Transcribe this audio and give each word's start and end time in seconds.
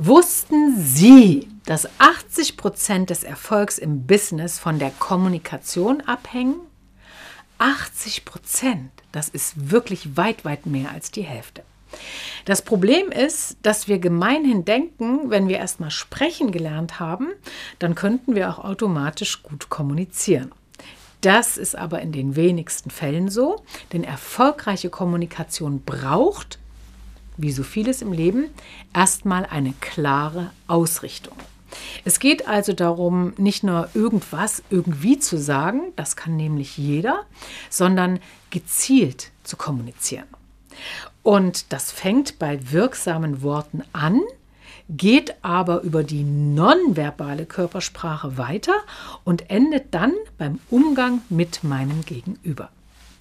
Wussten 0.00 0.76
Sie, 0.80 1.48
dass 1.66 1.88
80 1.98 2.56
Prozent 2.56 3.10
des 3.10 3.24
Erfolgs 3.24 3.78
im 3.78 4.06
Business 4.06 4.56
von 4.56 4.78
der 4.78 4.92
Kommunikation 4.92 6.02
abhängen? 6.02 6.60
80 7.58 8.24
Prozent, 8.24 8.92
das 9.10 9.28
ist 9.28 9.72
wirklich 9.72 10.16
weit, 10.16 10.44
weit 10.44 10.66
mehr 10.66 10.92
als 10.92 11.10
die 11.10 11.22
Hälfte. 11.22 11.64
Das 12.44 12.62
Problem 12.62 13.10
ist, 13.10 13.56
dass 13.62 13.88
wir 13.88 13.98
gemeinhin 13.98 14.64
denken, 14.64 15.30
wenn 15.30 15.48
wir 15.48 15.58
erstmal 15.58 15.90
sprechen 15.90 16.52
gelernt 16.52 17.00
haben, 17.00 17.26
dann 17.80 17.96
könnten 17.96 18.36
wir 18.36 18.50
auch 18.50 18.60
automatisch 18.60 19.42
gut 19.42 19.68
kommunizieren. 19.68 20.52
Das 21.22 21.56
ist 21.56 21.74
aber 21.74 22.02
in 22.02 22.12
den 22.12 22.36
wenigsten 22.36 22.90
Fällen 22.90 23.28
so, 23.28 23.64
denn 23.92 24.04
erfolgreiche 24.04 24.90
Kommunikation 24.90 25.82
braucht 25.82 26.60
wie 27.38 27.52
so 27.52 27.62
vieles 27.62 28.02
im 28.02 28.12
Leben, 28.12 28.50
erstmal 28.94 29.46
eine 29.46 29.72
klare 29.80 30.50
Ausrichtung. 30.66 31.36
Es 32.04 32.20
geht 32.20 32.48
also 32.48 32.72
darum, 32.72 33.32
nicht 33.36 33.62
nur 33.62 33.88
irgendwas 33.94 34.62
irgendwie 34.70 35.18
zu 35.18 35.38
sagen, 35.38 35.92
das 35.96 36.16
kann 36.16 36.36
nämlich 36.36 36.78
jeder, 36.78 37.24
sondern 37.70 38.20
gezielt 38.50 39.30
zu 39.44 39.56
kommunizieren. 39.56 40.26
Und 41.22 41.72
das 41.72 41.90
fängt 41.90 42.38
bei 42.38 42.58
wirksamen 42.72 43.42
Worten 43.42 43.82
an, 43.92 44.20
geht 44.88 45.34
aber 45.42 45.82
über 45.82 46.02
die 46.02 46.24
nonverbale 46.24 47.44
Körpersprache 47.44 48.38
weiter 48.38 48.74
und 49.24 49.50
endet 49.50 49.94
dann 49.94 50.14
beim 50.38 50.60
Umgang 50.70 51.20
mit 51.28 51.62
meinem 51.64 52.04
Gegenüber. 52.04 52.70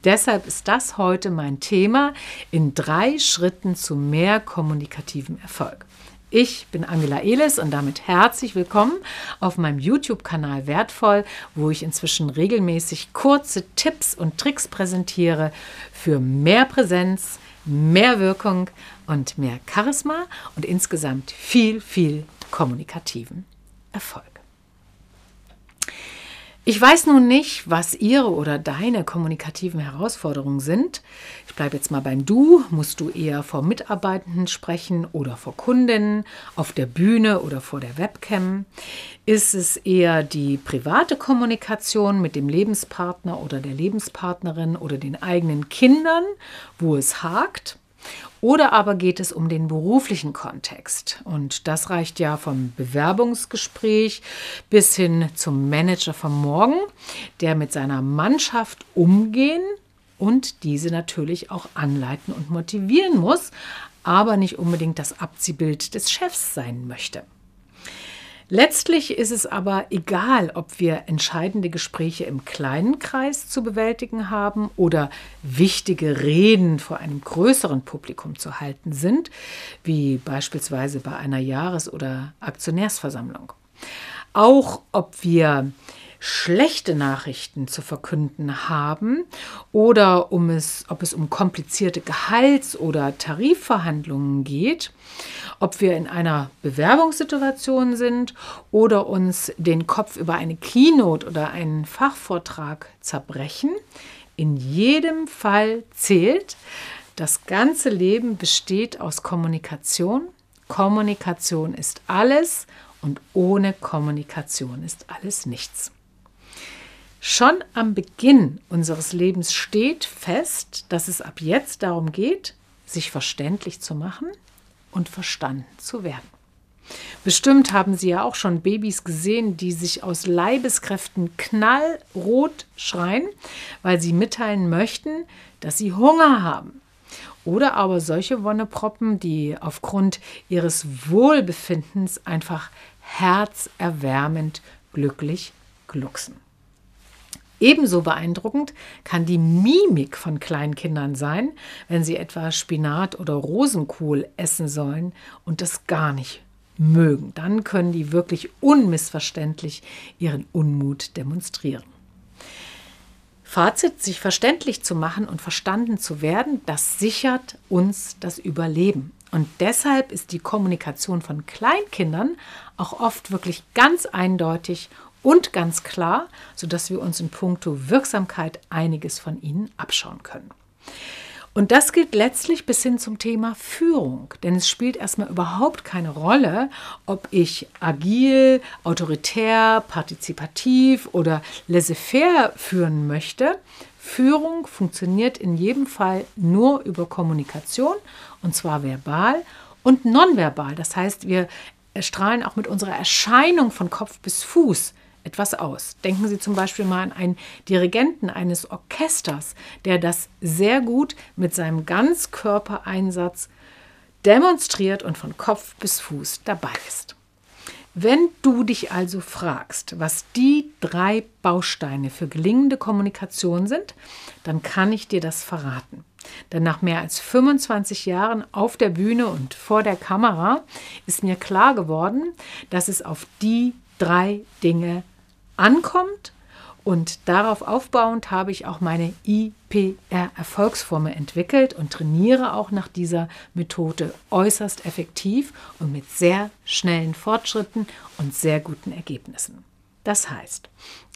Deshalb 0.03 0.45
ist 0.45 0.67
das 0.67 0.97
heute 0.97 1.31
mein 1.31 1.59
Thema 1.59 2.13
in 2.51 2.73
drei 2.73 3.17
Schritten 3.17 3.75
zu 3.75 3.95
mehr 3.95 4.39
kommunikativem 4.39 5.39
Erfolg. 5.41 5.85
Ich 6.29 6.67
bin 6.67 6.83
Angela 6.83 7.21
Elis 7.21 7.57
und 7.57 7.71
damit 7.71 8.07
herzlich 8.07 8.53
willkommen 8.53 8.97
auf 9.39 9.57
meinem 9.57 9.79
YouTube-Kanal 9.79 10.67
Wertvoll, 10.67 11.23
wo 11.55 11.71
ich 11.71 11.83
inzwischen 11.83 12.29
regelmäßig 12.29 13.13
kurze 13.13 13.63
Tipps 13.75 14.13
und 14.13 14.37
Tricks 14.37 14.67
präsentiere 14.67 15.51
für 15.93 16.19
mehr 16.19 16.65
Präsenz, 16.65 17.39
mehr 17.63 18.19
Wirkung 18.19 18.69
und 19.07 19.37
mehr 19.37 19.59
Charisma 19.73 20.25
und 20.55 20.65
insgesamt 20.65 21.31
viel, 21.31 21.79
viel 21.81 22.25
kommunikativen 22.51 23.45
Erfolg. 23.93 24.36
Ich 26.69 26.81
weiß 26.81 27.05
nun 27.05 27.29
nicht, 27.29 27.69
was 27.69 27.93
Ihre 27.93 28.29
oder 28.29 28.59
deine 28.59 29.05
kommunikativen 29.05 29.79
Herausforderungen 29.79 30.59
sind. 30.59 31.01
Ich 31.47 31.55
bleibe 31.55 31.77
jetzt 31.77 31.91
mal 31.91 32.01
beim 32.01 32.25
Du. 32.25 32.61
Musst 32.71 32.99
du 32.99 33.09
eher 33.09 33.41
vor 33.41 33.61
Mitarbeitenden 33.61 34.47
sprechen 34.47 35.07
oder 35.13 35.37
vor 35.37 35.55
Kundinnen, 35.55 36.25
auf 36.57 36.73
der 36.73 36.85
Bühne 36.85 37.39
oder 37.39 37.61
vor 37.61 37.79
der 37.79 37.97
Webcam? 37.97 38.65
Ist 39.25 39.53
es 39.53 39.77
eher 39.77 40.23
die 40.23 40.57
private 40.57 41.15
Kommunikation 41.15 42.21
mit 42.21 42.35
dem 42.35 42.49
Lebenspartner 42.49 43.41
oder 43.41 43.61
der 43.61 43.73
Lebenspartnerin 43.73 44.75
oder 44.75 44.97
den 44.97 45.23
eigenen 45.23 45.69
Kindern, 45.69 46.25
wo 46.79 46.97
es 46.97 47.23
hakt? 47.23 47.77
Oder 48.41 48.73
aber 48.73 48.95
geht 48.95 49.19
es 49.19 49.31
um 49.31 49.49
den 49.49 49.67
beruflichen 49.67 50.33
Kontext? 50.33 51.21
Und 51.23 51.67
das 51.67 51.89
reicht 51.89 52.19
ja 52.19 52.37
vom 52.37 52.73
Bewerbungsgespräch 52.77 54.21
bis 54.69 54.95
hin 54.95 55.29
zum 55.35 55.69
Manager 55.69 56.13
vom 56.13 56.41
Morgen, 56.41 56.79
der 57.41 57.55
mit 57.55 57.71
seiner 57.71 58.01
Mannschaft 58.01 58.85
umgehen 58.95 59.63
und 60.17 60.63
diese 60.63 60.89
natürlich 60.89 61.51
auch 61.51 61.67
anleiten 61.73 62.33
und 62.33 62.49
motivieren 62.49 63.19
muss, 63.19 63.51
aber 64.03 64.37
nicht 64.37 64.57
unbedingt 64.57 64.99
das 64.99 65.19
Abziehbild 65.19 65.93
des 65.93 66.11
Chefs 66.11 66.53
sein 66.53 66.87
möchte. 66.87 67.23
Letztlich 68.49 69.17
ist 69.17 69.31
es 69.31 69.45
aber 69.45 69.87
egal, 69.89 70.51
ob 70.53 70.79
wir 70.79 71.03
entscheidende 71.07 71.69
Gespräche 71.69 72.23
im 72.23 72.45
kleinen 72.45 72.97
Kreis 72.97 73.49
zu 73.49 73.61
bewältigen 73.61 74.29
haben 74.29 74.69
oder 74.77 75.09
wichtige 75.43 76.21
Reden 76.21 76.79
vor 76.79 76.97
einem 76.99 77.19
größeren 77.19 77.81
Publikum 77.81 78.39
zu 78.39 78.61
halten 78.61 78.93
sind, 78.93 79.31
wie 79.83 80.17
beispielsweise 80.17 81.01
bei 81.01 81.15
einer 81.17 81.39
Jahres- 81.39 81.91
oder 81.91 82.33
Aktionärsversammlung. 82.39 83.51
Auch 84.31 84.81
ob 84.93 85.23
wir 85.23 85.69
schlechte 86.19 86.95
Nachrichten 86.95 87.67
zu 87.67 87.81
verkünden 87.81 88.69
haben 88.69 89.25
oder 89.71 90.31
um 90.31 90.49
es, 90.49 90.85
ob 90.89 91.03
es 91.03 91.13
um 91.13 91.29
komplizierte 91.29 92.01
Gehalts- 92.01 92.77
oder 92.77 93.17
Tarifverhandlungen 93.17 94.43
geht, 94.43 94.91
ob 95.59 95.79
wir 95.81 95.95
in 95.95 96.07
einer 96.07 96.49
Bewerbungssituation 96.61 97.95
sind 97.95 98.33
oder 98.71 99.07
uns 99.07 99.51
den 99.57 99.87
Kopf 99.87 100.17
über 100.17 100.35
eine 100.35 100.55
Keynote 100.55 101.27
oder 101.27 101.51
einen 101.51 101.85
Fachvortrag 101.85 102.87
zerbrechen. 103.01 103.71
In 104.35 104.55
jedem 104.55 105.27
Fall 105.27 105.83
zählt, 105.95 106.57
das 107.15 107.45
ganze 107.45 107.89
Leben 107.89 108.37
besteht 108.37 109.01
aus 109.01 109.23
Kommunikation. 109.23 110.27
Kommunikation 110.67 111.73
ist 111.73 112.01
alles 112.05 112.67
und 113.01 113.21
ohne 113.33 113.73
Kommunikation 113.73 114.83
ist 114.83 115.05
alles 115.07 115.45
nichts. 115.45 115.91
Schon 117.19 117.63
am 117.73 117.93
Beginn 117.93 118.59
unseres 118.69 119.13
Lebens 119.13 119.53
steht 119.53 120.05
fest, 120.05 120.85
dass 120.89 121.07
es 121.07 121.21
ab 121.21 121.41
jetzt 121.41 121.83
darum 121.83 122.11
geht, 122.11 122.53
sich 122.85 123.11
verständlich 123.11 123.81
zu 123.81 123.95
machen 123.95 124.27
und 124.91 125.09
verstanden 125.09 125.65
zu 125.77 126.03
werden. 126.03 126.29
Bestimmt 127.23 127.73
haben 127.73 127.97
Sie 127.97 128.09
ja 128.09 128.23
auch 128.23 128.35
schon 128.35 128.61
Babys 128.61 129.03
gesehen, 129.03 129.57
die 129.57 129.73
sich 129.73 130.03
aus 130.03 130.25
Leibeskräften 130.25 131.35
knallrot 131.35 132.65
schreien, 132.77 133.27
weil 133.81 133.99
sie 133.99 134.13
mitteilen 134.13 134.69
möchten, 134.69 135.25
dass 135.59 135.77
sie 135.77 135.91
Hunger 135.91 136.43
haben. 136.43 136.81
Oder 137.43 137.73
aber 137.73 137.99
solche 137.99 138.43
Wonneproppen, 138.43 139.19
die 139.19 139.57
aufgrund 139.59 140.19
ihres 140.49 140.85
Wohlbefindens 141.09 142.25
einfach 142.25 142.69
herzerwärmend 143.01 144.61
glücklich 144.93 145.53
glucksen. 145.87 146.46
Ebenso 147.59 148.01
beeindruckend 148.01 148.73
kann 149.03 149.25
die 149.25 149.37
Mimik 149.37 150.15
von 150.17 150.39
Kleinkindern 150.39 151.15
sein, 151.15 151.51
wenn 151.87 152.03
sie 152.03 152.15
etwa 152.15 152.51
Spinat 152.51 153.19
oder 153.19 153.33
Rosenkohl 153.33 154.29
essen 154.37 154.67
sollen 154.67 155.13
und 155.43 155.61
das 155.61 155.87
gar 155.87 156.13
nicht 156.13 156.41
mögen. 156.77 157.31
Dann 157.33 157.63
können 157.63 157.91
die 157.91 158.11
wirklich 158.11 158.49
unmissverständlich 158.61 159.81
ihren 160.19 160.45
Unmut 160.51 161.17
demonstrieren. 161.17 161.83
Fazit, 163.43 164.03
sich 164.03 164.19
verständlich 164.19 164.83
zu 164.83 164.93
machen 164.93 165.27
und 165.27 165.41
verstanden 165.41 165.97
zu 165.97 166.21
werden, 166.21 166.61
das 166.65 166.99
sichert 166.99 167.57
uns 167.69 168.17
das 168.19 168.37
Überleben. 168.37 169.13
Und 169.31 169.47
deshalb 169.59 170.11
ist 170.11 170.31
die 170.31 170.39
Kommunikation 170.39 171.21
von 171.21 171.45
Kleinkindern 171.45 172.37
auch 172.75 172.99
oft 172.99 173.31
wirklich 173.31 173.63
ganz 173.73 174.05
eindeutig 174.05 174.89
und 175.23 175.53
ganz 175.53 175.83
klar, 175.83 176.27
sodass 176.55 176.89
wir 176.89 177.01
uns 177.01 177.19
in 177.19 177.29
puncto 177.29 177.89
Wirksamkeit 177.89 178.59
einiges 178.69 179.19
von 179.19 179.41
ihnen 179.41 179.71
abschauen 179.77 180.23
können. 180.23 180.51
Und 181.57 181.71
das 181.71 181.91
gilt 181.91 182.13
letztlich 182.13 182.67
bis 182.67 182.83
hin 182.83 182.99
zum 182.99 183.17
Thema 183.17 183.55
Führung, 183.55 184.31
denn 184.43 184.53
es 184.53 184.69
spielt 184.69 184.95
erstmal 184.95 185.27
überhaupt 185.27 185.83
keine 185.83 186.11
Rolle, 186.11 186.69
ob 187.07 187.27
ich 187.31 187.65
agil, 187.79 188.61
autoritär, 188.83 189.83
partizipativ 189.87 191.09
oder 191.13 191.41
laissez-faire 191.67 192.53
führen 192.55 193.07
möchte. 193.07 193.57
Führung 193.97 194.67
funktioniert 194.67 195.39
in 195.39 195.57
jedem 195.57 195.87
Fall 195.87 196.25
nur 196.35 196.81
über 196.81 197.07
Kommunikation 197.07 197.95
und 198.43 198.53
zwar 198.53 198.83
verbal 198.83 199.43
und 199.81 200.05
nonverbal. 200.05 200.75
Das 200.75 200.95
heißt, 200.95 201.27
wir 201.27 201.47
strahlen 201.99 202.43
auch 202.43 202.55
mit 202.55 202.67
unserer 202.67 202.95
Erscheinung 202.95 203.71
von 203.71 203.89
Kopf 203.89 204.19
bis 204.19 204.43
Fuß 204.43 204.93
etwas 205.27 205.53
aus. 205.53 205.97
Denken 206.03 206.27
Sie 206.27 206.39
zum 206.39 206.55
Beispiel 206.55 206.85
mal 206.85 207.03
an 207.03 207.11
einen 207.11 207.37
Dirigenten 207.69 208.29
eines 208.29 208.71
Orchesters, 208.71 209.53
der 209.85 209.99
das 209.99 210.29
sehr 210.41 210.81
gut 210.81 211.15
mit 211.35 211.53
seinem 211.53 211.85
Ganzkörpereinsatz 211.85 213.49
demonstriert 214.25 215.03
und 215.03 215.17
von 215.17 215.37
Kopf 215.37 215.75
bis 215.75 215.99
Fuß 215.99 216.41
dabei 216.45 216.73
ist. 216.87 217.15
Wenn 217.93 218.29
du 218.43 218.63
dich 218.63 218.91
also 218.91 219.21
fragst, 219.21 219.99
was 219.99 220.25
die 220.35 220.69
drei 220.81 221.23
Bausteine 221.41 222.09
für 222.09 222.27
gelingende 222.27 222.77
Kommunikation 222.77 223.67
sind, 223.67 223.95
dann 224.43 224.61
kann 224.61 224.93
ich 224.93 225.07
dir 225.07 225.19
das 225.19 225.43
verraten. 225.43 226.05
Denn 226.51 226.63
nach 226.63 226.81
mehr 226.81 226.99
als 226.99 227.19
25 227.19 228.05
Jahren 228.05 228.43
auf 228.51 228.77
der 228.77 228.89
Bühne 228.89 229.27
und 229.27 229.55
vor 229.55 229.81
der 229.81 229.95
Kamera 229.95 230.61
ist 231.07 231.23
mir 231.23 231.35
klar 231.35 231.73
geworden, 231.73 232.33
dass 232.69 232.87
es 232.87 233.01
auf 233.01 233.25
die 233.41 233.73
drei 233.97 234.41
Dinge 234.63 235.03
ankommt 235.57 236.31
Und 236.87 237.19
darauf 237.25 237.63
aufbauend 237.63 238.31
habe 238.31 238.51
ich 238.51 238.65
auch 238.65 238.79
meine 238.79 239.13
IPR-Erfolgsformel 239.25 241.11
entwickelt 241.11 241.73
und 241.73 241.91
trainiere 241.91 242.53
auch 242.53 242.71
nach 242.71 242.87
dieser 242.87 243.27
Methode 243.53 244.13
äußerst 244.31 244.85
effektiv 244.85 245.51
und 245.79 245.91
mit 245.91 246.09
sehr 246.09 246.49
schnellen 246.63 247.13
Fortschritten 247.13 247.87
und 248.17 248.33
sehr 248.33 248.61
guten 248.61 248.93
Ergebnissen. 248.93 249.65
Das 250.05 250.29
heißt, 250.29 250.69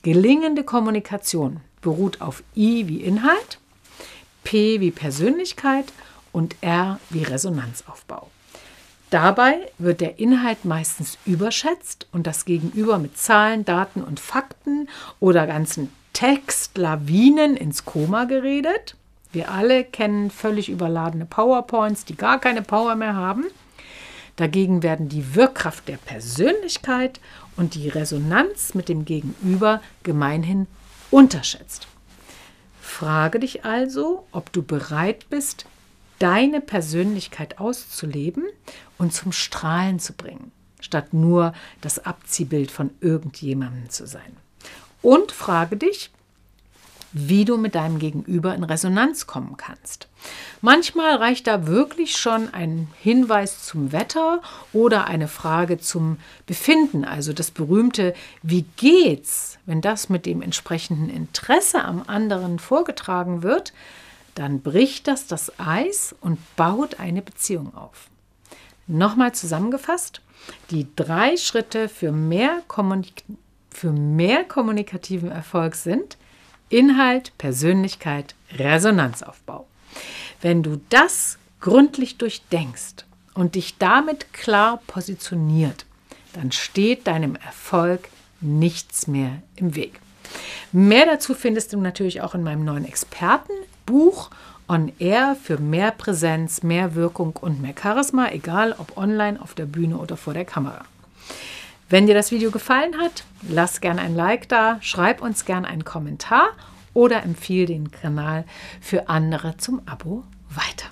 gelingende 0.04 0.66
Kommunikation 0.66 1.62
beruht 1.80 2.20
auf 2.20 2.44
I 2.54 2.90
wie 2.90 3.02
Inhalt, 3.02 3.60
P 4.44 4.82
wie 4.82 4.92
Persönlichkeit 4.92 5.94
und 6.34 6.58
R 6.60 7.00
wie 7.10 7.24
Resonanzaufbau. 7.24 8.30
Dabei 9.12 9.60
wird 9.78 10.00
der 10.00 10.19
Inhalt 10.19 10.63
meistens 10.63 11.18
überschätzt 11.25 12.08
und 12.13 12.25
das 12.28 12.46
Gegenüber 12.46 12.98
mit 12.98 13.18
Zahlen, 13.18 13.66
Daten 13.66 14.02
und 14.02 14.22
Fakten 14.22 14.88
oder 15.19 15.46
ganzen 15.48 15.92
Textlawinen 16.13 17.58
ins 17.58 17.84
Koma 17.84 18.24
geredet. 18.24 18.96
Wir 19.34 19.52
alle 19.52 19.84
kennen 19.84 20.31
völlig 20.31 20.69
überladene 20.69 21.25
PowerPoints, 21.25 22.06
die 22.06 22.16
gar 22.16 22.40
keine 22.40 22.62
Power 22.62 22.96
mehr 22.96 23.13
haben. 23.13 23.44
Dagegen 24.38 24.81
werden 24.81 25.10
die 25.10 25.36
Wirkkraft 25.36 25.90
der 25.90 25.98
Persönlichkeit 25.98 27.19
und 27.57 27.75
die 27.75 27.90
Resonanz 27.90 28.75
mit 28.75 28.88
dem 28.88 29.04
Gegenüber 29.04 29.81
gemeinhin 30.04 30.68
unterschätzt. 31.12 31.86
Frage 32.80 33.42
dich 33.42 33.66
also, 33.66 34.25
ob 34.31 34.54
du 34.54 34.64
bereit 34.64 35.30
bist, 35.30 35.66
deine 36.21 36.62
Persönlichkeit 36.62 37.59
auszuleben 37.59 38.45
und 38.97 39.13
zum 39.13 39.31
Strahlen 39.31 40.00
zu 40.00 40.13
bringen, 40.13 40.51
statt 40.79 41.13
nur 41.13 41.53
das 41.81 42.06
Abziehbild 42.06 42.69
von 42.69 42.91
irgendjemandem 43.01 43.89
zu 43.89 44.06
sein. 44.06 44.38
Und 45.01 45.31
frage 45.31 45.77
dich, 45.77 46.12
wie 47.13 47.44
du 47.44 47.57
mit 47.57 47.75
deinem 47.75 48.00
Gegenüber 48.00 48.56
in 48.56 48.63
Resonanz 48.63 49.27
kommen 49.27 49.57
kannst. 49.57 50.07
Manchmal 50.62 51.15
reicht 51.15 51.47
da 51.47 51.68
wirklich 51.68 52.15
schon 52.15 52.53
ein 52.53 52.88
Hinweis 53.01 53.65
zum 53.65 53.91
Wetter 53.91 54.41
oder 54.71 55.07
eine 55.07 55.27
Frage 55.27 55.79
zum 55.79 56.18
Befinden, 56.45 57.03
also 57.03 57.33
das 57.33 57.51
berühmte 57.51 58.13
Wie 58.44 58.65
geht's, 58.77 59.57
wenn 59.65 59.81
das 59.81 60.07
mit 60.07 60.25
dem 60.25 60.41
entsprechenden 60.41 61.09
Interesse 61.09 61.83
am 61.83 62.03
anderen 62.07 62.59
vorgetragen 62.59 63.44
wird, 63.44 63.73
dann 64.36 64.62
bricht 64.62 65.07
das 65.07 65.28
das 65.28 65.60
Eis 65.60 66.16
und 66.22 66.39
baut 66.56 67.00
eine 67.00 67.22
Beziehung 67.22 67.75
auf. 67.75 68.10
Nochmal 68.88 69.33
zusammengefasst, 69.33 70.22
die 70.69 70.88
drei 70.95 71.38
Schritte 71.38 71.88
für 71.89 72.12
mehr, 72.12 72.62
Kommunik 72.68 73.24
für 73.69 73.92
mehr 73.92 74.44
kommunikativen 74.44 75.31
Erfolg 75.31 75.75
sind 75.75 76.18
Inhalt, 76.69 77.38
Persönlichkeit, 77.38 78.36
Resonanzaufbau. 78.57 79.68
Wenn 80.42 80.63
du 80.63 80.81
das 80.89 81.38
gründlich 81.60 82.18
durchdenkst 82.18 83.06
und 83.33 83.56
dich 83.56 83.78
damit 83.78 84.33
klar 84.33 84.81
positioniert, 84.88 85.86
dann 86.33 86.51
steht 86.51 87.07
deinem 87.07 87.36
Erfolg 87.36 88.07
nichts 88.39 89.07
mehr 89.07 89.42
im 89.56 89.75
Weg. 89.75 90.00
Mehr 90.72 91.06
dazu 91.06 91.33
findest 91.33 91.74
du 91.74 91.80
natürlich 91.80 92.22
auch 92.22 92.36
in 92.36 92.44
meinem 92.44 92.63
neuen 92.63 92.86
Expertenbuch 92.86 94.30
On 94.68 94.92
Air 95.00 95.36
für 95.36 95.57
mehr 95.57 95.92
Präsenz, 95.92 96.63
mehr 96.63 96.95
Wirkung 96.95 97.36
und 97.36 97.62
mehr 97.62 97.74
Charisma, 97.78 98.30
egal 98.31 98.74
ob 98.78 98.95
online, 98.95 99.42
auf 99.42 99.54
der 99.54 99.66
Bühne 99.66 99.98
oder 99.98 100.16
vor 100.16 100.33
der 100.33 100.45
Kamera. 100.45 100.86
Wenn 101.89 102.07
dir 102.07 102.16
das 102.16 102.31
Video 102.31 102.51
gefallen 102.51 102.98
hat, 102.98 103.25
lass 103.42 103.81
gerne 103.81 104.00
ein 104.00 104.16
Like 104.16 104.48
da, 104.48 104.78
schreib 104.80 105.22
uns 105.22 105.44
gerne 105.44 105.68
einen 105.68 105.83
Kommentar 105.83 106.51
oder 106.94 107.24
empfehle 107.24 107.66
den 107.66 107.92
Kanal 107.92 108.45
für 108.80 109.10
andere 109.10 109.57
zum 109.57 109.81
Abo 109.86 110.24
weiter. 110.50 110.88